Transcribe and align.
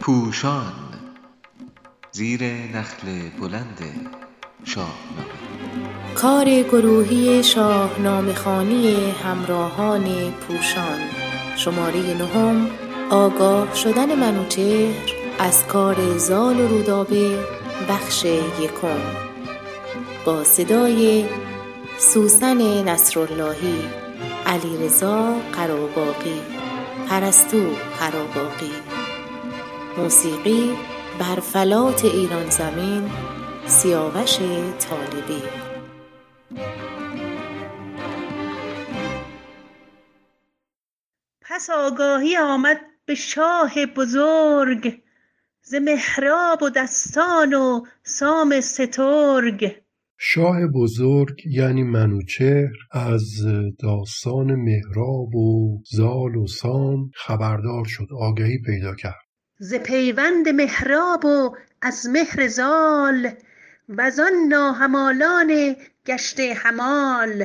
پوشان 0.00 0.72
زیر 2.12 2.44
نخل 2.44 3.28
بلند 3.40 3.78
شاهنامه. 4.64 5.32
کار 6.14 6.44
گروهی 6.44 7.42
شاهنامه 7.42 8.34
خانی 8.34 9.10
همراهان 9.10 10.04
پوشان. 10.30 11.00
شماره 11.56 12.14
نهم 12.14 12.70
آگاه 13.10 13.74
شدن 13.74 14.14
منوچهر 14.14 14.94
از 15.38 15.66
کار 15.66 16.18
زال 16.18 16.60
و 16.60 16.68
رودابه 16.68 17.38
بخش 17.88 18.24
یکم. 18.24 19.00
با 20.24 20.44
صدای 20.44 21.24
سوسن 21.98 22.88
نصراللهی. 22.88 24.01
علیرضا 24.52 25.40
قراباقی 25.52 26.40
پرستو 27.08 27.74
قراباقی. 28.00 28.72
موسیقی 29.96 30.76
بر 31.18 31.40
فلات 31.40 32.04
ایران 32.04 32.50
زمین 32.50 33.10
سیاوش 33.66 34.38
طالبی. 34.78 35.42
پس 41.40 41.70
آگاهی 41.70 42.36
آمد 42.36 42.80
به 43.04 43.14
شاه 43.14 43.86
بزرگ 43.86 45.02
ز 45.62 45.74
مهراب 45.74 46.62
و 46.62 46.70
دستان 46.70 47.54
و 47.54 47.84
سام 48.02 48.60
سترگ. 48.60 49.82
شاه 50.18 50.66
بزرگ 50.66 51.46
یعنی 51.46 51.82
منوچهر 51.82 52.72
از 52.90 53.22
داستان 53.78 54.54
مهراب 54.54 55.34
و 55.34 55.82
زال 55.90 56.36
و 56.36 56.46
سام 56.46 57.10
خبردار 57.14 57.84
شد 57.86 58.06
آگهی 58.18 58.58
پیدا 58.66 58.94
کرد. 58.94 59.22
ز 59.58 59.74
پیوند 59.74 60.48
مهراب 60.48 61.24
و 61.24 61.56
از 61.82 62.06
مهر 62.12 62.48
زال 62.48 63.30
وزان 63.88 64.32
ناهمالان 64.48 65.76
گشته 66.06 66.54
همال 66.56 67.44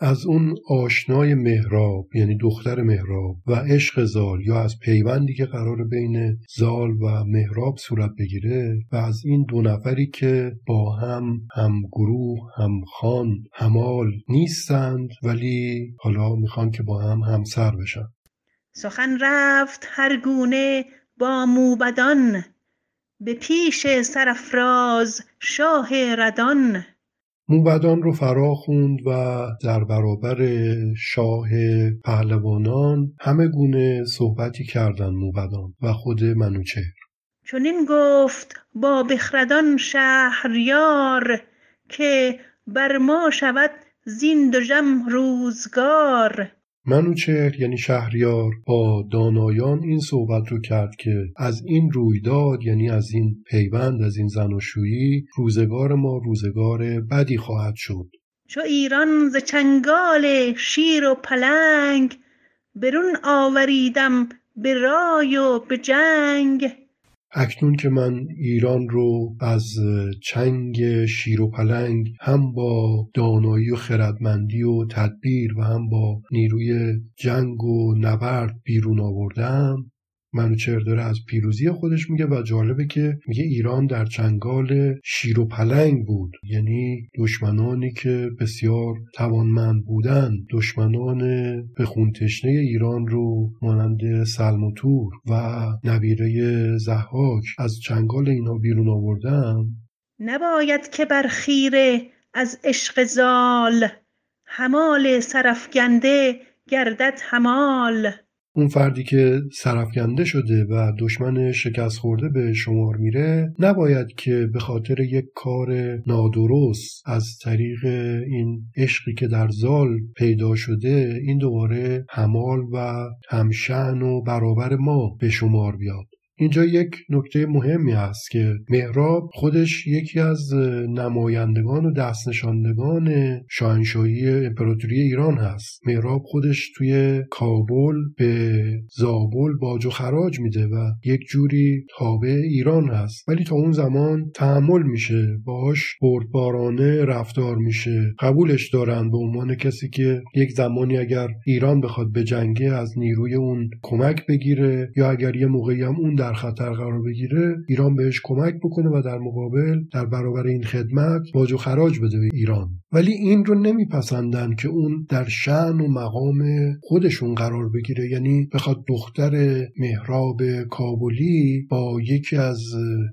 از 0.00 0.26
اون 0.26 0.54
آشنای 0.68 1.34
مهراب 1.34 2.08
یعنی 2.14 2.38
دختر 2.38 2.82
مهراب 2.82 3.36
و 3.46 3.54
عشق 3.54 4.04
زال 4.04 4.46
یا 4.46 4.62
از 4.62 4.78
پیوندی 4.78 5.34
که 5.34 5.46
قرار 5.46 5.84
بین 5.84 6.38
زال 6.56 6.90
و 6.90 7.24
مهراب 7.26 7.76
صورت 7.78 8.10
بگیره 8.18 8.78
و 8.92 8.96
از 8.96 9.22
این 9.24 9.44
دو 9.48 9.62
نفری 9.62 10.06
که 10.06 10.52
با 10.66 10.96
هم 10.96 11.40
هم 11.56 11.80
گروه 11.92 12.38
هم 12.56 12.80
خان 12.84 13.28
همال 13.52 14.12
نیستند 14.28 15.08
ولی 15.22 15.94
حالا 15.98 16.34
می‌خوان 16.34 16.70
که 16.70 16.82
با 16.82 17.02
هم 17.02 17.20
همسر 17.20 17.70
بشن. 17.70 18.08
سخن 18.72 19.18
رفت 19.20 19.86
هر 19.90 20.20
گونه 20.20 20.84
با 21.18 21.46
موبدان 21.46 22.44
به 23.20 23.34
پیش 23.34 23.86
سرافراز 24.02 25.20
شاه 25.40 25.88
ردان. 26.14 26.84
موبدان 27.48 28.02
رو 28.02 28.12
فرا 28.12 28.54
خوند 28.54 28.98
و 29.06 29.46
در 29.62 29.84
برابر 29.84 30.36
شاه 30.96 31.48
پهلوانان 32.04 33.12
همه 33.20 33.48
گونه 33.48 34.04
صحبتی 34.04 34.64
کردند 34.64 35.12
موبدان 35.12 35.74
و 35.82 35.92
خود 35.92 36.24
منوچهر. 36.24 36.94
چنین 37.50 37.86
گفت 37.88 38.54
با 38.74 39.02
بخردان 39.02 39.76
شهریار 39.76 41.40
که 41.88 42.40
بر 42.66 42.98
ما 42.98 43.30
شود 43.30 43.70
زین 44.04 44.50
دژم 44.50 45.08
روزگار. 45.08 46.52
منوچهر 46.86 47.60
یعنی 47.60 47.78
شهریار 47.78 48.52
با 48.66 49.08
دانایان 49.12 49.82
این 49.82 50.00
صحبت 50.00 50.48
رو 50.48 50.60
کرد 50.60 50.96
که 50.98 51.24
از 51.36 51.62
این 51.66 51.90
رویداد 51.90 52.62
یعنی 52.62 52.90
از 52.90 53.10
این 53.14 53.44
پیوند 53.50 54.02
از 54.02 54.16
این 54.16 54.28
زناشویی 54.28 55.26
روزگار 55.36 55.94
ما 55.94 56.20
روزگار 56.24 57.00
بدی 57.00 57.36
خواهد 57.36 57.74
شد. 57.76 58.06
چو 58.48 58.60
ایران 58.60 59.28
ز 59.28 59.36
چنگال 59.36 60.54
شیر 60.56 61.04
و 61.04 61.14
پلنگ 61.14 62.18
برون 62.74 63.16
آوریدم 63.24 64.28
به 64.56 64.74
رای 64.74 65.36
و 65.36 65.58
به 65.58 65.78
جنگ. 65.78 66.83
اکنون 67.36 67.76
که 67.76 67.88
من 67.88 68.26
ایران 68.36 68.88
رو 68.88 69.36
از 69.40 69.64
چنگ 70.22 71.04
شیر 71.06 71.40
و 71.40 71.50
پلنگ 71.50 72.06
هم 72.20 72.52
با 72.52 73.08
دانایی 73.14 73.70
و 73.70 73.76
خردمندی 73.76 74.62
و 74.62 74.86
تدبیر 74.86 75.58
و 75.58 75.62
هم 75.62 75.88
با 75.88 76.22
نیروی 76.30 77.00
جنگ 77.16 77.64
و 77.64 77.94
نبرد 77.98 78.60
بیرون 78.64 79.00
آوردم 79.00 79.90
منوچهر 80.34 80.78
داره 80.78 81.02
از 81.02 81.18
پیروزی 81.28 81.70
خودش 81.70 82.10
میگه 82.10 82.26
و 82.26 82.42
جالبه 82.42 82.86
که 82.86 83.18
میگه 83.26 83.42
ایران 83.42 83.86
در 83.86 84.04
چنگال 84.04 84.94
شیر 85.04 85.40
و 85.40 85.46
پلنگ 85.48 86.06
بود. 86.06 86.32
یعنی 86.42 87.08
دشمنانی 87.18 87.92
که 87.92 88.30
بسیار 88.40 88.94
توانمند 89.14 89.84
بودن 89.84 90.32
دشمنان 90.50 91.18
به 91.76 91.84
خونتشنه 91.84 92.50
ایران 92.50 93.06
رو 93.06 93.50
مانند 93.62 94.24
سلم 94.24 94.64
و 94.64 94.72
تور 94.72 95.12
و 95.30 95.64
نبیره 95.84 96.68
زحاک 96.78 97.44
از 97.58 97.80
چنگال 97.80 98.28
اینا 98.28 98.54
بیرون 98.54 98.88
آوردن. 98.88 99.56
نباید 100.20 100.90
که 100.90 101.04
بر 101.04 101.26
خیره 101.28 102.02
از 102.34 102.58
عشق 102.64 103.04
زال 103.04 103.88
همال 104.46 105.20
سرفگنده 105.20 106.40
گردد 106.68 107.18
همال 107.22 108.12
اون 108.56 108.68
فردی 108.68 109.04
که 109.04 109.40
سرفکنده 109.52 110.24
شده 110.24 110.64
و 110.64 110.92
دشمن 110.98 111.52
شکست 111.52 111.98
خورده 111.98 112.28
به 112.28 112.52
شمار 112.52 112.96
میره 112.96 113.54
نباید 113.58 114.06
که 114.16 114.46
به 114.52 114.58
خاطر 114.58 115.00
یک 115.00 115.24
کار 115.34 115.98
نادرست 116.06 117.02
از 117.06 117.38
طریق 117.42 117.84
این 118.26 118.62
عشقی 118.76 119.14
که 119.14 119.28
در 119.28 119.48
زال 119.48 119.88
پیدا 120.16 120.54
شده 120.54 121.20
این 121.22 121.38
دوباره 121.38 122.06
همال 122.10 122.60
و 122.72 123.08
همشن 123.28 124.02
و 124.02 124.22
برابر 124.22 124.76
ما 124.76 125.16
به 125.20 125.30
شمار 125.30 125.76
بیاد. 125.76 126.13
اینجا 126.36 126.64
یک 126.64 126.96
نکته 127.10 127.46
مهمی 127.46 127.92
است 127.92 128.30
که 128.30 128.54
مهراب 128.68 129.30
خودش 129.32 129.86
یکی 129.86 130.20
از 130.20 130.54
نمایندگان 130.88 131.86
و 131.86 131.92
دستنشاندگان 131.92 133.40
شاهنشاهی 133.50 134.28
امپراتوری 134.28 135.00
ایران 135.00 135.38
هست. 135.38 135.80
مهراب 135.86 136.22
خودش 136.24 136.72
توی 136.76 137.22
کابل 137.30 137.94
به 138.18 138.64
زابل 138.96 139.52
باج 139.60 139.86
و 139.86 139.90
خراج 139.90 140.40
میده 140.40 140.66
و 140.66 140.92
یک 141.04 141.20
جوری 141.30 141.86
تابع 141.98 142.28
ایران 142.28 142.88
هست. 142.88 143.28
ولی 143.28 143.44
تا 143.44 143.56
اون 143.56 143.72
زمان 143.72 144.30
تحمل 144.34 144.82
میشه. 144.82 145.38
باهاش 145.44 145.94
بردبارانه 146.02 147.04
رفتار 147.04 147.56
میشه. 147.56 148.14
قبولش 148.18 148.70
دارن 148.70 149.10
به 149.10 149.16
عنوان 149.16 149.54
کسی 149.54 149.88
که 149.88 150.22
یک 150.34 150.50
زمانی 150.50 150.96
اگر 150.96 151.28
ایران 151.46 151.80
بخواد 151.80 152.12
به 152.12 152.24
جنگه 152.24 152.72
از 152.72 152.98
نیروی 152.98 153.34
اون 153.34 153.70
کمک 153.82 154.26
بگیره 154.26 154.92
یا 154.96 155.10
اگر 155.10 155.36
یه 155.36 155.46
موقعی 155.46 155.82
هم 155.82 155.96
اون 155.96 156.14
در 156.24 156.32
خطر 156.32 156.70
قرار 156.72 157.02
بگیره 157.02 157.56
ایران 157.68 157.96
بهش 157.96 158.20
کمک 158.24 158.54
بکنه 158.64 158.88
و 158.88 159.02
در 159.04 159.18
مقابل 159.18 159.80
در 159.92 160.06
برابر 160.06 160.46
این 160.46 160.62
خدمت 160.62 161.22
باج 161.34 161.52
و 161.52 161.56
خراج 161.56 162.00
بده 162.00 162.18
به 162.18 162.28
ایران. 162.32 162.68
ولی 162.92 163.12
این 163.12 163.44
رو 163.44 163.54
نمیپسندن 163.54 164.54
که 164.54 164.68
اون 164.68 165.06
در 165.08 165.24
شعن 165.28 165.80
و 165.80 165.88
مقام 165.88 166.42
خودشون 166.82 167.34
قرار 167.34 167.68
بگیره. 167.68 168.10
یعنی 168.10 168.48
بخواد 168.54 168.84
دختر 168.88 169.64
مهراب 169.78 170.40
کابلی 170.70 171.66
با 171.70 172.00
یکی 172.08 172.36
از 172.36 172.60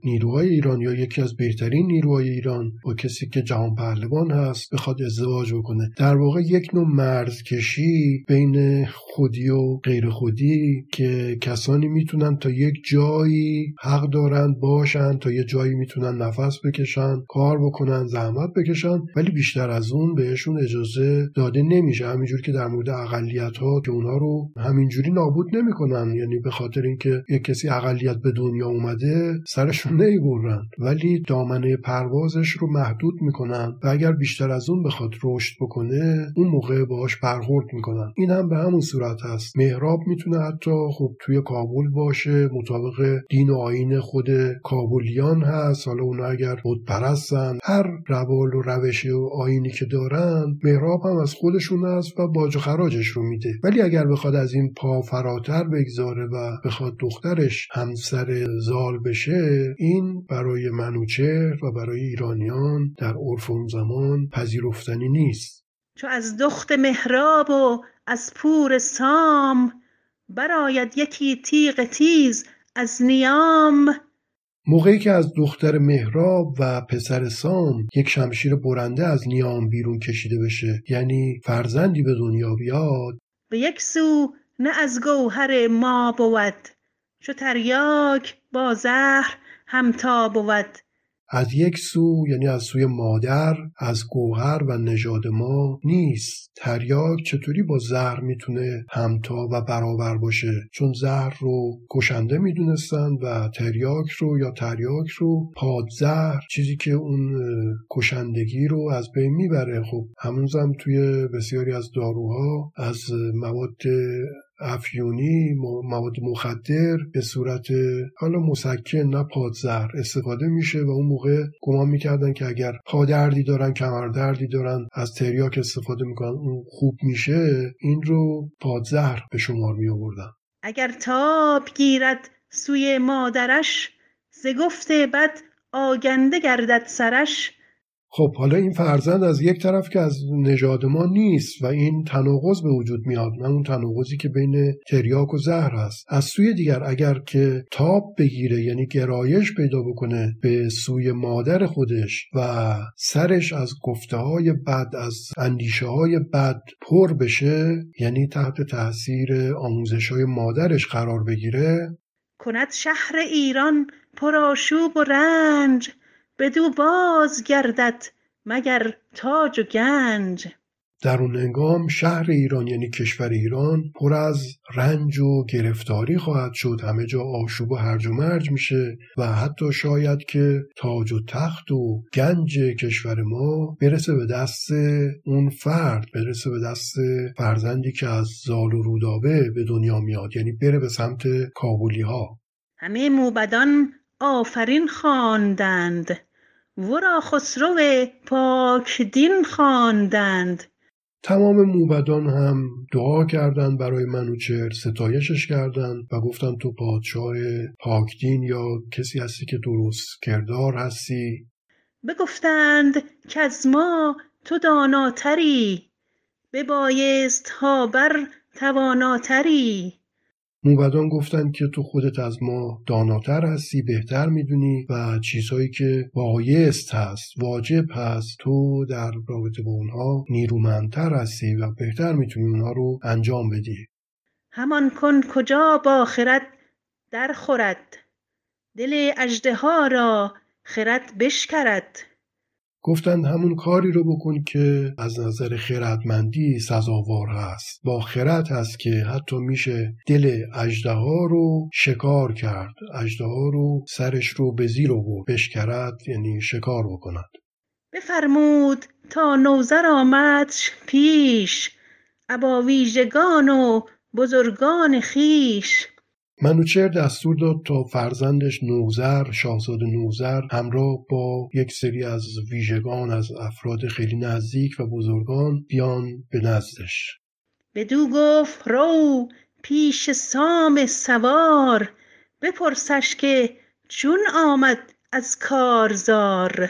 نیروهای 0.03 0.49
ایران 0.49 0.81
یا 0.81 0.93
یکی 0.93 1.21
از 1.21 1.35
بهترین 1.35 1.87
نیروهای 1.87 2.29
ایران 2.29 2.71
با 2.83 2.93
کسی 2.93 3.29
که 3.29 3.41
جهان 3.41 3.75
پهلوان 3.75 4.31
هست 4.31 4.73
بخواد 4.73 5.01
ازدواج 5.01 5.53
بکنه. 5.53 5.89
در 5.97 6.15
واقع 6.17 6.41
یک 6.41 6.69
نوع 6.73 6.87
مرزکشی 6.87 8.23
بین 8.27 8.85
خودی 8.85 9.49
و 9.49 9.77
غیر 9.77 10.09
خودی 10.09 10.85
که 10.91 11.37
کسانی 11.41 11.87
می‌تونن 11.87 12.37
تا 12.37 12.49
یک 12.49 12.73
جایی 13.01 13.73
حق 13.81 14.09
دارند 14.09 14.59
باشن 14.59 15.17
تا 15.17 15.31
یه 15.31 15.43
جایی 15.43 15.75
می‌تونن 15.75 16.21
نفس 16.21 16.59
بکشن 16.65 17.15
کار 17.29 17.57
بکنن 17.65 18.07
زحمت 18.07 18.49
بکشن 18.55 18.99
ولی 19.15 19.31
بیشتر 19.31 19.69
از 19.69 19.91
اون 19.91 20.15
بهشون 20.15 20.59
اجازه 20.63 21.29
داده 21.35 21.61
نمیشه. 21.61 22.07
همینجور 22.07 22.41
که 22.41 22.51
در 22.51 22.67
مورد 22.67 22.89
اقلیت 22.89 23.57
ها 23.57 23.81
که 23.85 23.91
اونها 23.91 24.17
رو 24.17 24.51
همینجوری 24.57 25.11
نابود 25.11 25.55
نمی‌کنن. 25.55 26.15
یعنی 26.15 26.39
به 26.39 26.49
خاطر 26.49 26.81
اینکه 26.81 27.23
یک 27.29 27.43
کسی 27.43 27.69
اقلیت 27.69 28.17
به 28.17 28.31
دنیا 28.31 28.67
اومده 28.67 29.33
سرشون 29.47 30.01
نمی‌برن 30.01 30.61
ولی 30.79 31.21
دامنه 31.27 31.77
پروازش 31.77 32.49
رو 32.49 32.71
محدود 32.71 33.13
می‌کنن 33.21 33.75
و 33.83 33.87
اگر 33.87 34.11
بیشتر 34.11 34.51
از 34.51 34.69
اون 34.69 34.83
بخواد 34.83 35.11
رشد 35.23 35.55
بکنه 35.61 36.27
اون 36.35 36.47
موقع 36.47 36.85
باهاش 36.85 37.17
برخورد 37.23 37.65
می‌کنن. 37.73 38.13
این 38.17 38.29
هم 38.29 38.49
به 38.49 38.57
همون 38.57 38.81
صورت 38.81 39.17
هست 39.23 39.57
مهراب 39.57 39.99
می‌تونه 40.07 40.37
حتی 40.39 40.71
خب 40.93 41.15
توی 41.21 41.41
کابل 41.41 41.89
باشه 41.93 42.49
مطابق 42.53 42.90
واقع 42.91 43.19
دین 43.29 43.49
و 43.49 43.57
آین 43.57 43.99
خود 43.99 44.27
کابولیان 44.63 45.43
هست. 45.43 45.87
حالا 45.87 46.03
اونا 46.03 46.25
اگر 46.25 46.55
بود 46.55 46.85
پرستن 46.85 47.57
هر 47.63 47.83
روال 48.07 48.53
و 48.55 48.61
روش 48.61 49.05
و 49.05 49.29
آینی 49.33 49.71
که 49.71 49.85
دارن 49.85 50.59
محراب 50.63 51.05
هم 51.05 51.17
از 51.17 51.33
خودشون 51.33 51.85
هست 51.85 52.19
و 52.19 52.27
باج 52.27 52.55
و 52.55 52.59
خراجش 52.59 53.07
رو 53.07 53.23
میده. 53.23 53.53
ولی 53.63 53.81
اگر 53.81 54.05
بخواد 54.05 54.35
از 54.35 54.53
این 54.53 54.73
پا 54.73 55.01
فراتر 55.01 55.63
بگذاره 55.63 56.25
و 56.25 56.57
بخواد 56.65 56.97
دخترش 56.99 57.67
همسر 57.71 58.47
زال 58.59 58.99
بشه 59.05 59.75
این 59.77 60.21
برای 60.29 60.69
منوچهر 60.69 61.65
و 61.65 61.71
برای 61.71 61.99
ایرانیان 61.99 62.95
در 62.97 63.13
عرف 63.13 63.49
اون 63.49 63.67
زمان 63.67 64.27
پذیرفتنی 64.27 65.09
نیست. 65.09 65.65
چو 65.95 66.07
از 66.07 66.37
دخت 66.37 66.71
مهراب 66.71 67.49
و 67.49 67.81
از 68.07 68.33
پور 68.35 68.77
سام 68.77 69.71
براید 70.29 70.97
یکی 70.97 71.41
تیغ 71.41 71.83
تیز 71.83 72.45
از 72.75 73.01
نیام. 73.01 73.95
موقعی 74.67 74.99
که 74.99 75.11
از 75.11 75.33
دختر 75.37 75.77
مهراب 75.77 76.55
و 76.59 76.81
پسر 76.81 77.29
سام 77.29 77.87
یک 77.95 78.09
شمشیر 78.09 78.55
برنده 78.55 79.07
از 79.07 79.27
نیام 79.27 79.69
بیرون 79.69 79.99
کشیده 79.99 80.39
بشه 80.45 80.83
یعنی 80.89 81.41
فرزندی 81.43 82.03
به 82.03 82.15
دنیا 82.15 82.55
بیاد. 82.55 83.17
به 83.49 83.59
یک 83.59 83.81
سو 83.81 84.33
نه 84.59 84.79
از 84.79 85.01
گوهر 85.03 85.67
ما 85.67 86.11
بود 86.17 86.67
چو 87.23 87.33
تریاک 87.33 88.37
با 88.51 88.73
زهر 88.73 89.37
همتا 89.67 90.29
بود. 90.29 90.77
از 91.33 91.53
یک 91.53 91.77
سو 91.77 92.23
یعنی 92.29 92.47
از 92.47 92.63
سوی 92.63 92.85
مادر 92.85 93.55
از 93.79 94.03
گوهر 94.09 94.63
و 94.63 94.77
نژاد 94.77 95.27
ما 95.27 95.79
نیست. 95.83 96.51
تریاک 96.55 97.19
چطوری 97.25 97.63
با 97.63 97.77
زهر 97.77 98.19
می‌تونه 98.19 98.85
همتا 98.89 99.47
و 99.51 99.61
برابر 99.61 100.17
باشه؟ 100.17 100.51
چون 100.73 100.93
زهر 101.01 101.37
رو 101.39 101.79
کشنده 101.91 102.37
می‌دونستن 102.37 103.09
و 103.23 103.49
تریاک 103.55 104.09
رو 104.09 104.39
یا 104.39 104.51
تریاک 104.51 105.09
رو 105.09 105.51
پادزهر 105.55 106.39
چیزی 106.51 106.75
که 106.75 106.91
اون 106.91 107.41
کشندگی 107.91 108.67
رو 108.67 108.89
از 108.89 109.07
بین 109.15 109.31
می‌بره. 109.35 109.83
خب 109.83 110.07
همونزم 110.19 110.71
توی 110.79 111.27
بسیاری 111.27 111.71
از 111.71 111.91
داروها 111.95 112.71
از 112.77 112.99
مواد 113.33 113.75
افیونی 114.61 115.53
مواد 115.83 116.13
مخدر 116.21 116.97
به 117.13 117.21
صورت 117.21 117.67
حالا 118.17 118.39
مسکن 118.39 118.97
نه 118.97 119.23
پادزهر 119.33 119.91
استفاده 119.99 120.47
میشه 120.47 120.83
و 120.83 120.89
اون 120.89 121.05
موقع 121.05 121.43
گمان 121.61 121.87
می‌کردن 121.87 122.33
که 122.33 122.45
اگر 122.45 122.73
پادردی 122.85 123.43
دارن 123.43 123.73
کمردردی 123.73 124.47
دارن 124.47 124.87
از 124.93 125.13
تریاک 125.13 125.57
استفاده 125.57 126.05
می‌کنن 126.05 126.29
اون 126.29 126.63
خوب 126.69 126.97
میشه 127.03 127.73
این 127.79 128.01
رو 128.01 128.49
پادزهر 128.59 129.21
به 129.31 129.37
شمار 129.37 129.73
می 129.73 129.89
آوردن 129.89 130.31
اگر 130.63 130.91
تاب 130.91 131.69
گیرد 131.75 132.29
سوی 132.49 132.97
مادرش 132.97 133.89
ز 134.31 134.47
گفت 134.59 134.91
بد 134.91 135.39
آگنده 135.71 136.39
گردد 136.39 136.83
سرش 136.85 137.51
خب 138.13 138.35
حالا 138.35 138.57
این 138.57 138.71
فرزند 138.71 139.23
از 139.23 139.41
یک 139.41 139.61
طرف 139.61 139.89
که 139.89 139.99
از 139.99 140.17
نژاد 140.31 140.85
ما 140.85 141.05
نیست 141.05 141.61
و 141.61 141.65
این 141.65 142.03
تناقض 142.03 142.61
به 142.61 142.69
وجود 142.69 143.07
میاد 143.07 143.31
نه 143.39 143.49
اون 143.49 143.63
تناقضی 143.63 144.17
که 144.17 144.29
بین 144.29 144.73
تریاک 144.87 145.33
و 145.33 145.37
زهر 145.37 145.71
هست. 145.71 146.05
از 146.09 146.25
سوی 146.25 146.53
دیگر 146.53 146.83
اگر 146.83 147.19
که 147.19 147.63
تاب 147.71 148.15
بگیره 148.17 148.61
یعنی 148.63 148.87
گرایش 148.87 149.55
پیدا 149.55 149.81
بکنه 149.81 150.35
به 150.41 150.69
سوی 150.69 151.11
مادر 151.11 151.65
خودش 151.65 152.27
و 152.35 152.73
سرش 152.97 153.53
از 153.53 153.73
گفته 153.83 154.17
های 154.17 154.53
بد 154.53 154.95
از 154.95 155.29
اندیشه 155.37 155.85
های 155.85 156.19
بد 156.33 156.61
پر 156.81 157.13
بشه 157.13 157.85
یعنی 157.99 158.27
تحت 158.27 158.61
تاثیر 158.61 159.53
آموزش 159.57 160.11
های 160.11 160.25
مادرش 160.25 160.87
قرار 160.87 161.23
بگیره 161.23 161.97
کند 162.39 162.71
شهر 162.71 163.15
ایران 163.15 163.87
پرآشوب 164.17 164.97
و 164.97 165.03
رنج. 165.03 165.89
بدو 166.41 166.69
باز 166.69 167.43
گردد 167.43 168.03
مگر 168.45 168.93
تاج 169.15 169.59
و 169.59 169.63
گنج. 169.63 170.47
در 171.03 171.21
اون 171.21 171.35
هنگام 171.35 171.87
شهر 171.87 172.31
ایران 172.31 172.67
یعنی 172.67 172.89
کشور 172.89 173.29
ایران 173.29 173.83
پر 173.95 174.13
از 174.13 174.47
رنج 174.75 175.19
و 175.19 175.45
گرفتاری 175.45 176.17
خواهد 176.17 176.53
شد. 176.53 176.81
همه 176.83 177.05
جا 177.05 177.21
آشوب 177.21 177.71
و 177.71 177.75
هرج 177.75 178.07
و 178.07 178.13
مرج 178.13 178.51
میشه 178.51 178.97
و 179.17 179.25
حتی 179.25 179.73
شاید 179.73 180.19
که 180.29 180.61
تاج 180.77 181.11
و 181.11 181.19
تخت 181.27 181.71
و 181.71 182.03
گنج 182.13 182.59
کشور 182.79 183.21
ما 183.21 183.77
برسه 183.81 184.15
به 184.15 184.25
دست 184.25 184.71
اون 185.25 185.49
فرد 185.49 186.05
برسه 186.13 186.49
به 186.49 186.59
دست 186.59 186.95
فرزندی 187.37 187.91
که 187.91 188.07
از 188.07 188.27
زال 188.45 188.73
و 188.73 188.81
رودابه 188.81 189.51
به 189.55 189.63
دنیا 189.63 189.99
میاد 189.99 190.35
یعنی 190.35 190.51
بره 190.51 190.79
به 190.79 190.89
سمت 190.89 191.23
کابولی 191.55 192.01
ها 192.01 192.39
همه 192.77 193.09
موبدان 193.09 193.93
آفرین 194.19 194.87
خواندند. 194.87 196.30
ورا 196.77 197.19
خسرو 197.19 198.05
پاک 198.25 199.01
دین 199.01 199.43
خواندند. 199.43 200.63
تمام 201.23 201.55
موبدان 201.55 202.29
هم 202.29 202.69
دعا 202.93 203.25
کردند 203.25 203.79
برای 203.79 204.05
منوچهر 204.05 204.69
ستایشش 204.69 205.47
کردند 205.47 206.07
و 206.11 206.19
گفتند 206.19 206.57
تو 206.57 206.73
پادشاه 206.73 207.35
پاکدین 207.79 208.43
یا 208.43 208.65
کسی 208.91 209.19
هستی 209.19 209.45
که 209.45 209.57
درست 209.63 210.21
کردار 210.21 210.73
هستی؟ 210.75 211.47
بگفتند 212.07 213.03
که 213.29 213.39
از 213.39 213.67
ما 213.67 214.17
تو 214.45 214.57
داناتری 214.57 215.91
ببایست 216.53 217.49
ها 217.49 217.87
بر 217.87 218.27
تواناتری. 218.55 220.00
موبدان 220.63 221.09
گفتند 221.09 221.53
که 221.53 221.65
تو 221.73 221.83
خودت 221.83 222.19
از 222.19 222.43
ما 222.43 222.83
داناتر 222.87 223.45
هستی 223.45 223.81
بهتر 223.81 224.25
می‌دونی 224.25 224.85
و 224.89 225.19
چیزهایی 225.19 225.69
که 225.69 226.09
بایست 226.13 226.93
هست 226.93 227.33
واجب 227.37 227.85
هست. 227.91 228.37
تو 228.39 228.85
در 228.85 229.11
رابطه 229.27 229.63
با 229.63 229.71
اونها 229.71 230.25
نیرومندتر 230.29 231.13
هستی 231.13 231.55
و 231.55 231.71
بهتر 231.71 232.13
می‌تونی 232.13 232.47
اونها 232.47 232.71
رو 232.71 232.99
انجام 233.03 233.49
بدی. 233.49 233.87
همان 234.51 234.89
کن 234.89 235.21
کجا 235.21 235.81
با 235.85 236.05
خرد 236.05 236.47
در 237.11 237.33
خورد. 237.33 237.97
دل 238.77 239.11
اجده 239.17 239.57
را 239.91 240.33
خرد 240.63 241.17
بشکرد. 241.19 241.99
گفتند 242.83 243.25
همون 243.25 243.55
کاری 243.55 243.91
رو 243.91 244.15
بکن 244.15 244.43
که 244.43 244.93
از 244.97 245.19
نظر 245.19 245.57
خردمندی 245.57 246.59
سزاوار 246.59 247.27
هست. 247.27 247.81
با 247.83 247.99
خرد 247.99 248.47
هست 248.47 248.79
که 248.79 248.89
حتی 248.89 249.37
میشه 249.37 249.95
دل 250.07 250.45
اجده 250.55 250.93
رو 251.29 251.69
شکار 251.73 252.33
کرد. 252.33 252.73
اجده 252.93 253.23
رو 253.25 253.85
سرش 253.89 254.27
رو 254.27 254.51
به 254.53 254.67
زیر 254.67 254.91
و 254.91 255.23
بشکرد 255.27 256.07
یعنی 256.07 256.41
شکار 256.41 256.83
بکند. 256.87 257.29
بفرمود 257.93 258.85
تا 259.09 259.35
نوزر 259.35 259.85
آمد 259.85 260.53
پیش 260.87 261.71
ابا 262.29 262.61
ویژگان 262.61 263.49
و 263.49 263.81
بزرگان 264.15 264.99
خیش. 264.99 265.87
منوچهر 266.43 266.87
دستور 266.87 267.35
داد 267.35 267.55
تا 267.65 267.83
فرزندش 267.83 268.63
نوزر 268.63 269.31
شاهزاده 269.31 269.85
نوزر 269.85 270.41
همراه 270.51 271.05
با 271.09 271.49
یک 271.53 271.71
سری 271.71 272.03
از 272.03 272.25
ویژگان 272.51 273.11
از 273.11 273.31
افراد 273.31 273.87
خیلی 273.87 274.15
نزدیک 274.15 274.79
و 274.79 274.87
بزرگان 274.87 275.65
بیان 275.69 276.23
به 276.31 276.39
نزدش. 276.39 277.17
بدو 277.75 278.09
گفت 278.13 278.67
رو 278.67 279.27
پیش 279.63 280.11
سام 280.11 280.85
سوار 280.85 281.91
بپرسش 282.41 283.15
که 283.15 283.57
چون 283.89 284.19
آمد 284.35 284.93
از 285.11 285.39
کارزار؟ 285.39 286.69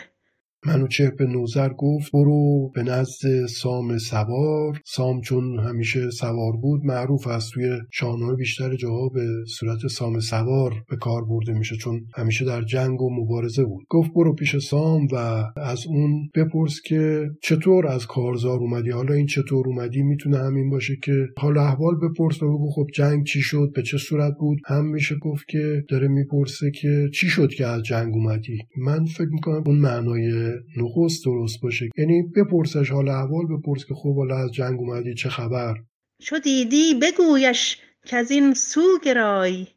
منوچهر 0.65 1.11
به 1.11 1.25
نوزر 1.25 1.69
گفت 1.77 2.11
برو 2.11 2.71
به 2.75 2.83
نزد 2.83 3.45
سام 3.45 3.97
سوار. 3.97 4.81
سام 4.85 5.21
چون 5.21 5.59
همیشه 5.59 6.09
سوار 6.09 6.51
بود 6.61 6.85
معروف 6.85 7.27
است 7.27 7.51
توی 7.53 7.69
شاهنامه 7.91 8.35
بیشتر 8.35 8.75
جاها 8.75 9.09
به 9.09 9.25
صورت 9.47 9.87
سام 9.87 10.19
سوار 10.19 10.73
به 10.89 10.95
کار 10.95 11.25
برده 11.25 11.53
میشه 11.53 11.75
چون 11.75 12.01
همیشه 12.15 12.45
در 12.45 12.61
جنگ 12.61 13.01
و 13.01 13.09
مبارزه 13.23 13.63
بود. 13.63 13.85
گفت 13.89 14.11
برو 14.15 14.35
پیش 14.35 14.57
سام 14.57 15.07
و 15.11 15.15
از 15.57 15.87
اون 15.87 16.29
بپرس 16.35 16.81
که 16.85 17.29
چطور 17.43 17.87
از 17.87 18.07
کارزار 18.07 18.59
اومدی. 18.59 18.89
حالا 18.89 19.13
این 19.13 19.25
چطور 19.25 19.67
اومدی 19.67 20.03
می‌تونه 20.03 20.37
همین 20.37 20.69
باشه 20.69 20.95
که 21.03 21.27
حالا 21.37 21.61
احوال 21.61 21.95
بپرس 21.95 22.43
و 22.43 22.47
بگو 22.47 22.69
خب 22.69 22.87
جنگ 22.93 23.25
چی 23.25 23.41
شد 23.41 23.71
به 23.75 23.81
چه 23.81 23.97
صورت 23.97 24.33
بود. 24.39 24.59
هم 24.65 24.85
میشه 24.85 25.15
گفت 25.15 25.47
که 25.47 25.83
داره 25.89 26.07
می‌پرسه 26.07 26.71
که 26.71 27.09
چی 27.13 27.27
شد 27.27 27.49
که 27.49 27.65
از 27.65 27.83
جنگ 27.83 28.13
اومدی. 28.13 28.57
من 28.77 29.05
فکر 29.05 29.29
می‌کنم 29.31 29.63
اون 29.65 29.77
معنای 29.77 30.50
نخست 30.77 31.25
درست 31.25 31.62
باشه. 31.62 31.89
یعنی 31.98 32.22
بپرسش 32.36 32.91
حال 32.91 33.10
احوال 33.10 33.46
بپرس 33.46 33.86
که 33.86 33.93
خوب 33.93 34.17
حالا 34.17 34.38
از 34.38 34.51
جنگ 34.51 34.79
اومدی 34.79 35.13
چه 35.13 35.29
خبر؟ 35.29 35.75
چو 36.22 36.39
دیدی 36.39 36.93
بگویش 37.01 37.77
که 38.05 38.17
از 38.17 38.31
این 38.31 38.53
سو 38.53 38.81
گرای 39.03 39.67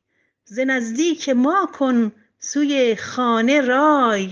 ز 0.44 0.58
نزدیک 0.58 1.28
ما 1.28 1.68
کن 1.72 2.12
سوی 2.38 2.96
خانه 2.98 3.60
رای. 3.60 4.28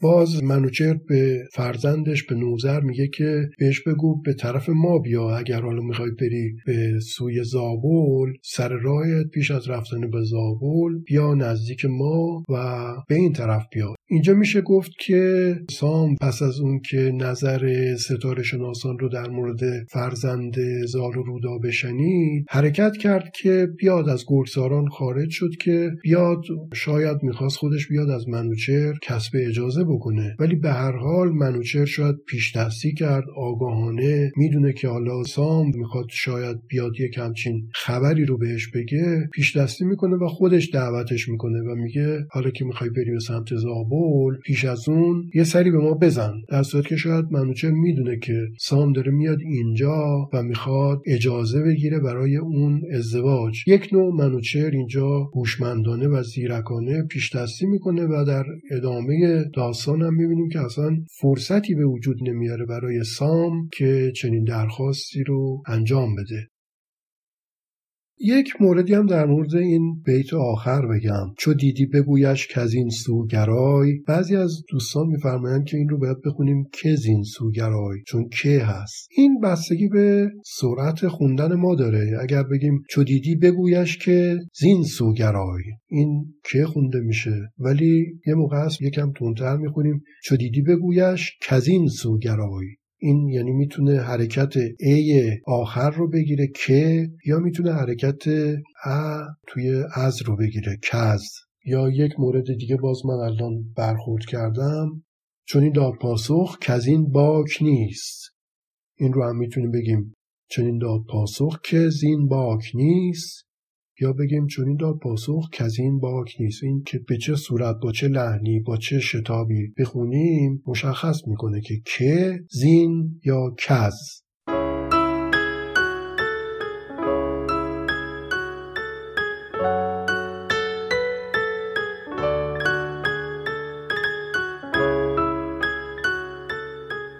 باز 0.00 0.42
منوچهر 0.42 0.94
به 1.08 1.48
فرزندش 1.52 2.22
به 2.24 2.34
نوزر 2.34 2.80
میگه 2.80 3.08
که 3.08 3.50
بهش 3.58 3.80
بگو 3.80 4.20
به 4.22 4.34
طرف 4.34 4.68
ما 4.68 4.98
بیا 4.98 5.36
اگر 5.36 5.60
حالا 5.60 5.82
می‌خوای 5.82 6.10
بری 6.10 6.56
به 6.66 7.00
سوی 7.00 7.44
زابل 7.44 8.32
سر 8.42 8.68
راهت 8.68 9.26
پیش 9.26 9.50
از 9.50 9.68
رفتن 9.68 10.10
به 10.10 10.22
زابل 10.22 10.98
بیا 11.06 11.34
نزدیک 11.34 11.84
ما 11.84 12.44
و 12.48 12.86
به 13.08 13.14
این 13.14 13.32
طرف 13.32 13.66
بیا. 13.72 13.94
اینجا 14.10 14.34
میشه 14.34 14.60
گفت 14.60 14.90
که 14.98 15.54
سام 15.70 16.16
پس 16.16 16.42
از 16.42 16.60
اون 16.60 16.80
که 16.80 17.12
نظر 17.14 17.94
ستاره 17.96 18.42
شناسان 18.42 18.98
رو 18.98 19.08
در 19.08 19.28
مورد 19.28 19.60
فرزند 19.88 20.54
زال 20.86 21.16
و 21.16 21.22
رودا 21.22 21.58
بشنید 21.58 22.44
حرکت 22.48 22.96
کرد 22.96 23.30
که 23.42 23.68
بیاد 23.78 24.08
از 24.08 24.24
گرگساران 24.28 24.88
خارج 24.88 25.30
شد 25.30 25.50
که 25.60 25.90
بیاد 26.02 26.44
شاید 26.74 27.22
می‌خواست 27.22 27.56
خودش 27.56 27.88
بیاد 27.88 28.10
از 28.10 28.28
منوچر 28.28 28.92
کسب 29.02 29.32
اجازه 29.34 29.84
بکنه. 29.84 30.36
ولی 30.38 30.56
به 30.56 30.70
هر 30.70 30.96
حال 30.96 31.28
منوچر 31.28 31.84
شاید 31.84 32.16
پیش 32.28 32.56
دستی 32.56 32.94
کرد 32.94 33.24
آگاهانه 33.36 34.32
می‌دونه 34.36 34.72
که 34.72 34.88
حالا 34.88 35.22
سام 35.22 35.72
می‌خواد 35.74 36.06
شاید 36.10 36.56
بیاد 36.68 37.00
یک 37.00 37.18
همچین 37.18 37.68
خبری 37.74 38.24
رو 38.24 38.38
بهش 38.38 38.68
بگه 38.68 39.28
پیش 39.32 39.56
دستی 39.56 39.84
می‌کنه 39.84 40.16
و 40.16 40.28
خودش 40.28 40.70
دعوتش 40.74 41.28
می‌کنه 41.28 41.60
و 41.60 41.74
میگه 41.74 42.26
حالا 42.30 42.50
که 42.50 42.64
می‌خوای 42.64 42.90
بری 42.90 43.10
به 43.10 43.20
سمت 43.20 43.54
زابل 43.98 44.36
پیش 44.44 44.64
از 44.64 44.88
اون 44.88 45.30
یه 45.34 45.44
سری 45.44 45.70
به 45.70 45.78
ما 45.78 45.94
بزن. 45.94 46.32
در 46.48 46.62
صورت 46.62 46.86
که 46.86 46.96
شاید 46.96 47.24
منوچر 47.30 47.70
می‌دونه 47.70 48.18
که 48.18 48.48
سام 48.58 48.92
داره 48.92 49.12
میاد 49.12 49.38
اینجا 49.40 50.28
و 50.32 50.42
می‌خواد 50.42 51.02
اجازه 51.06 51.62
بگیره 51.62 52.00
برای 52.00 52.36
اون 52.36 52.82
ازدواج. 52.92 53.58
یک 53.66 53.88
نوع 53.92 54.14
منوچر 54.14 54.70
اینجا 54.70 55.30
هوشمندانه 55.34 56.08
و 56.08 56.22
زیرکانه 56.22 57.02
پیش 57.02 57.36
دستی 57.36 57.66
می‌کنه 57.66 58.04
و 58.04 58.24
در 58.28 58.44
ادامه 58.70 59.44
داستان 59.54 60.02
هم 60.02 60.14
می‌بینیم 60.14 60.48
که 60.48 60.60
اصلا 60.60 60.96
فرصتی 61.20 61.74
به 61.74 61.84
وجود 61.84 62.16
نمیاره 62.28 62.66
برای 62.66 63.04
سام 63.04 63.68
که 63.72 64.12
چنین 64.16 64.44
درخواستی 64.44 65.24
رو 65.24 65.62
انجام 65.66 66.14
بده. 66.14 66.48
یک 68.20 68.48
موردی 68.60 68.94
هم 68.94 69.06
در 69.06 69.26
مورد 69.26 69.54
این 69.54 70.02
بیت 70.06 70.34
آخر 70.34 70.86
بگم. 70.86 71.34
چو 71.38 71.54
دیدی 71.54 71.86
بگویش 71.86 72.46
که 72.46 72.60
از 72.60 72.74
این 72.74 72.90
سوگرای 72.90 73.98
بعضی 74.08 74.36
از 74.36 74.62
دوستان 74.70 75.06
میفرمایند 75.06 75.64
که 75.64 75.76
این 75.76 75.88
رو 75.88 75.98
باید 75.98 76.16
بخونیم 76.26 76.64
که 76.72 76.94
زین 76.94 77.22
سوگرای 77.22 77.98
چون 78.06 78.28
که 78.42 78.60
هست. 78.64 79.08
این 79.16 79.40
بستگی 79.40 79.88
به 79.88 80.30
سرعت 80.44 81.08
خوندن 81.08 81.54
ما 81.54 81.74
داره. 81.74 82.18
اگر 82.22 82.42
بگیم 82.42 82.82
چو 82.90 83.04
دیدی 83.04 83.36
بگویش 83.36 83.98
که 83.98 84.38
زین 84.60 84.82
سوگرای 84.82 85.62
این 85.88 86.34
که 86.50 86.64
خونده 86.64 87.00
میشه. 87.00 87.40
ولی 87.58 88.06
یه 88.26 88.34
موقع 88.34 88.56
هست 88.56 88.82
یکم 88.82 89.12
تونتر 89.12 89.56
می‌خونیم. 89.56 90.02
چو 90.24 90.36
دیدی 90.36 90.62
بگویش 90.62 91.32
کزین 91.42 91.88
سوگرای 91.88 92.66
این 93.00 93.28
یعنی 93.28 93.50
می‌تونه 93.52 94.00
حرکت 94.00 94.54
ای 94.80 95.30
آخر 95.46 95.90
رو 95.90 96.08
بگیره 96.10 96.48
که 96.56 97.08
یا 97.26 97.38
می‌تونه 97.38 97.72
حرکت 97.72 98.22
ا 98.84 99.20
توی 99.46 99.84
از 99.94 100.22
رو 100.22 100.36
بگیره 100.36 100.78
کز. 100.82 101.22
یا 101.64 101.90
یک 101.90 102.12
مورد 102.18 102.56
دیگه 102.58 102.76
باز 102.76 103.06
من 103.06 103.14
الان 103.14 103.72
برخورد 103.76 104.24
کردم. 104.24 105.04
چون 105.46 105.62
این 105.62 105.72
داد 105.72 105.92
پاسخ 106.00 106.58
این 106.86 107.12
باک 107.12 107.58
نیست. 107.60 108.20
این 108.96 109.12
رو 109.12 109.24
هم 109.24 109.36
می‌تونیم 109.36 109.70
بگیم 109.70 110.14
چون 110.50 110.64
این 110.64 110.78
داد 110.78 111.00
پاسخ 111.08 111.60
که 111.64 111.88
زین 111.88 112.28
باک 112.28 112.70
نیست. 112.74 113.47
یا 114.00 114.12
بگیم 114.12 114.46
چون 114.46 114.68
این 114.68 114.76
داد 114.76 114.98
پاسخ 115.02 115.48
این 115.78 115.98
باک 115.98 116.34
نیست. 116.40 116.64
این 116.64 116.82
که 116.86 117.00
به 117.08 117.16
چه 117.16 117.34
صورت 117.34 117.76
با 117.82 117.92
چه 117.92 118.08
لحنی 118.08 118.60
با 118.60 118.76
چه 118.76 119.00
شتابی 119.00 119.72
بخونیم 119.78 120.62
مشخص 120.66 121.20
می‌کنه 121.26 121.60
که 121.60 121.74
که 121.84 122.40
زین 122.50 123.20
یا 123.24 123.54
کز. 123.58 123.94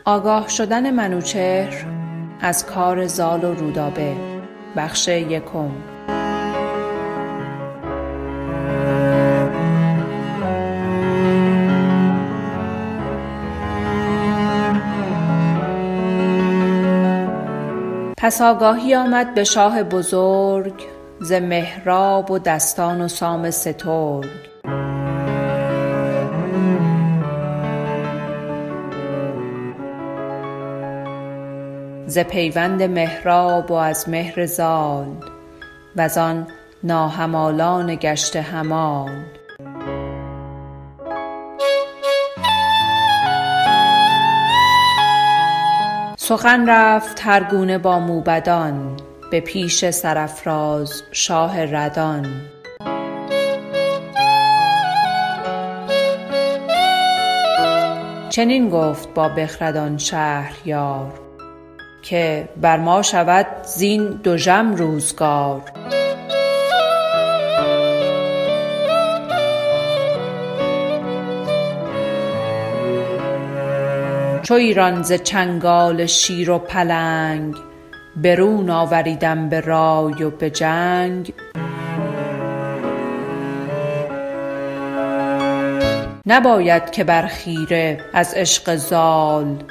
آگاه 0.04 0.48
شدن 0.48 0.94
منوچهر 0.94 1.86
از 2.40 2.66
کار 2.66 3.06
زال 3.06 3.44
و 3.44 3.54
رودابه. 3.54 4.14
بخش 4.76 5.08
یکم. 5.08 5.97
پس 18.20 18.40
آگاهی 18.40 18.94
آمد 18.94 19.34
به 19.34 19.44
شاه 19.44 19.82
بزرگ 19.82 20.86
ز 21.20 21.32
مهراب 21.32 22.30
و 22.30 22.38
دستان 22.38 23.00
و 23.00 23.08
سام 23.08 23.50
سترگ. 23.50 24.28
ز 32.06 32.18
پیوند 32.18 32.82
مهراب 32.82 33.70
و 33.70 33.74
از 33.74 34.08
مهر 34.08 34.46
زال 34.46 35.06
وزان 35.96 36.46
ناهمالان 36.82 37.94
گشته 37.94 38.40
همال 38.40 39.37
سخن 46.28 46.68
رفت 46.68 47.20
هر 47.24 47.44
گونه 47.44 47.78
با 47.78 47.98
موبدان 47.98 48.96
به 49.30 49.40
پیش 49.40 49.90
سرافراز 49.90 51.02
شاه 51.12 51.64
ردان. 51.64 52.26
چنین 58.28 58.70
گفت 58.70 59.14
با 59.14 59.28
بخردان 59.28 59.98
شهریار 59.98 61.12
که 62.02 62.48
بر 62.60 62.76
ما 62.76 63.02
شود 63.02 63.46
زین 63.62 64.20
دژم 64.24 64.74
روزگار. 64.74 65.62
چو 74.48 74.54
ایران 74.54 75.02
ز 75.02 75.12
چنگال 75.12 76.06
شیر 76.06 76.50
و 76.50 76.58
پلنگ 76.58 77.54
برون 78.16 78.70
آوریدم 78.70 79.48
به 79.48 79.60
رای 79.60 80.22
و 80.22 80.30
به 80.30 80.50
جنگ. 80.50 81.34
نباید 86.26 86.90
که 86.90 87.04
بر 87.04 87.26
خیره 87.26 87.98
از 88.12 88.34
عشق 88.34 88.76
زال 88.76 89.62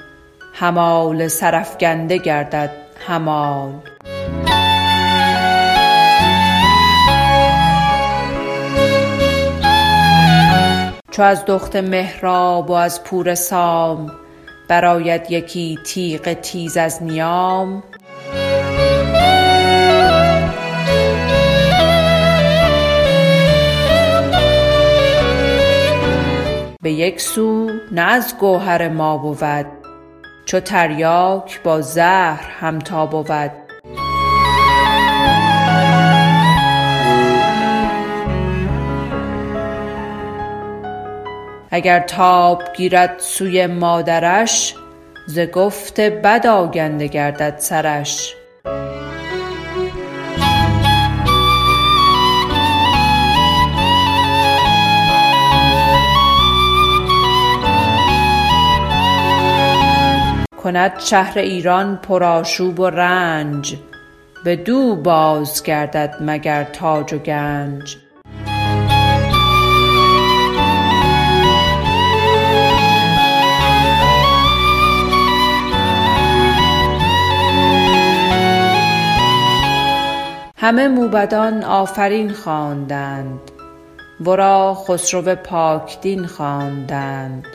همال 0.53 1.27
سرافگنده 1.27 2.17
گردد 2.17 2.71
همال. 3.07 3.73
چو 11.11 11.23
از 11.23 11.45
دخت 11.45 11.75
مهراب 11.75 12.69
و 12.69 12.73
از 12.73 13.03
پور 13.03 13.35
سام 13.35 14.11
برآید 14.67 15.31
یکی 15.31 15.79
تیغ 15.85 16.33
تیز 16.33 16.77
از 16.77 17.03
نیام. 17.03 17.83
به 26.81 26.91
یک 26.91 27.21
سو 27.21 27.71
نه 27.91 28.01
از 28.01 28.37
گوهر 28.37 28.89
ما 28.89 29.17
بود 29.17 29.65
چو 30.45 30.59
تریاک 30.59 31.63
با 31.63 31.81
زهر 31.81 32.45
همتا 32.59 33.05
بود. 33.05 33.66
اگر 41.71 41.99
تاب 41.99 42.63
گیرد 42.77 43.19
سوی 43.19 43.67
مادرش 43.67 44.75
ز 45.27 45.39
گفت 45.39 45.99
بد 45.99 46.47
آگنده 46.47 47.07
گردد 47.07 47.55
سرش. 47.57 48.33
کند 60.63 60.99
شهر 60.99 61.39
ایران 61.39 61.97
پرآشوب 61.97 62.79
و 62.79 62.89
رنج 62.89 63.77
بدو 64.45 64.95
باز 64.95 65.63
گردد 65.63 66.15
مگر 66.21 66.63
تاج 66.63 67.13
و 67.13 67.17
گنج. 67.17 67.97
همه 80.59 80.87
موبدان 80.87 81.63
آفرین 81.63 82.33
خواندند. 82.33 83.39
ورا 84.25 84.73
خسرو 84.87 85.35
پاک 85.35 86.01
دین 86.01 86.27
خواندند. 86.27 87.47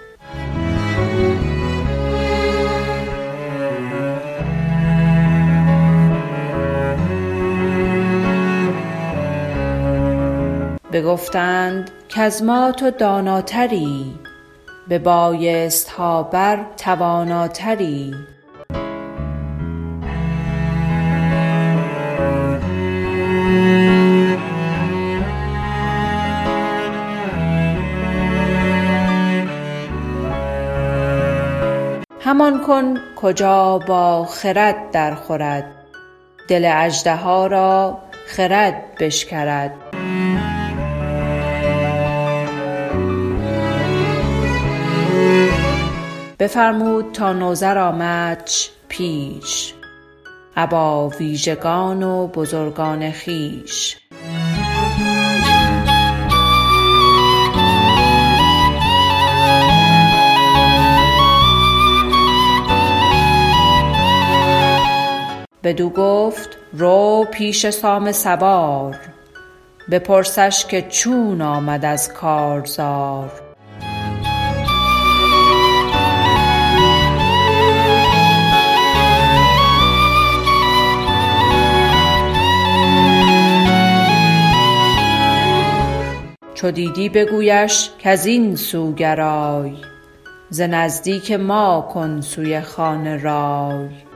بگفتند 10.92 11.90
کز 12.08 12.42
ما 12.42 12.72
تو 12.72 12.90
داناتری 12.90 14.14
ببایستها 14.90 16.22
بر 16.22 16.58
تواناتری. 16.76 18.14
همان 32.32 32.60
کن 32.66 32.94
کجا 33.16 33.78
با 33.78 34.24
خرد 34.24 34.90
درخورد. 34.90 35.64
دل 36.48 36.72
اژدها 36.74 37.46
را 37.46 37.98
خرد 38.26 38.94
بشکرد. 39.00 39.74
بفرمود 46.38 47.12
تا 47.12 47.32
نوذر 47.32 47.78
آمدش 47.78 48.70
پیش. 48.88 49.74
ابا 50.56 51.08
ویژگان 51.08 52.02
و 52.02 52.26
بزرگان 52.26 53.12
خویش. 53.12 54.01
بدو 65.72 65.90
گفت 65.90 66.48
رو 66.72 67.26
پیش 67.32 67.70
سام 67.70 68.12
سوار 68.12 68.96
بپرسش 69.90 70.66
که 70.66 70.82
چون 70.82 71.42
آمد 71.42 71.84
از 71.84 72.12
کارزار. 72.12 73.30
چو 86.54 86.70
دیدی 86.70 87.08
بگویش 87.08 87.90
کز 87.98 88.26
این 88.26 88.56
سو 88.56 88.92
گرای 88.92 89.76
ز 90.50 90.60
نزدیک 90.60 91.32
ما 91.32 91.88
کن 91.94 92.20
سوی 92.20 92.60
خانه 92.60 93.16
رای. 93.16 94.11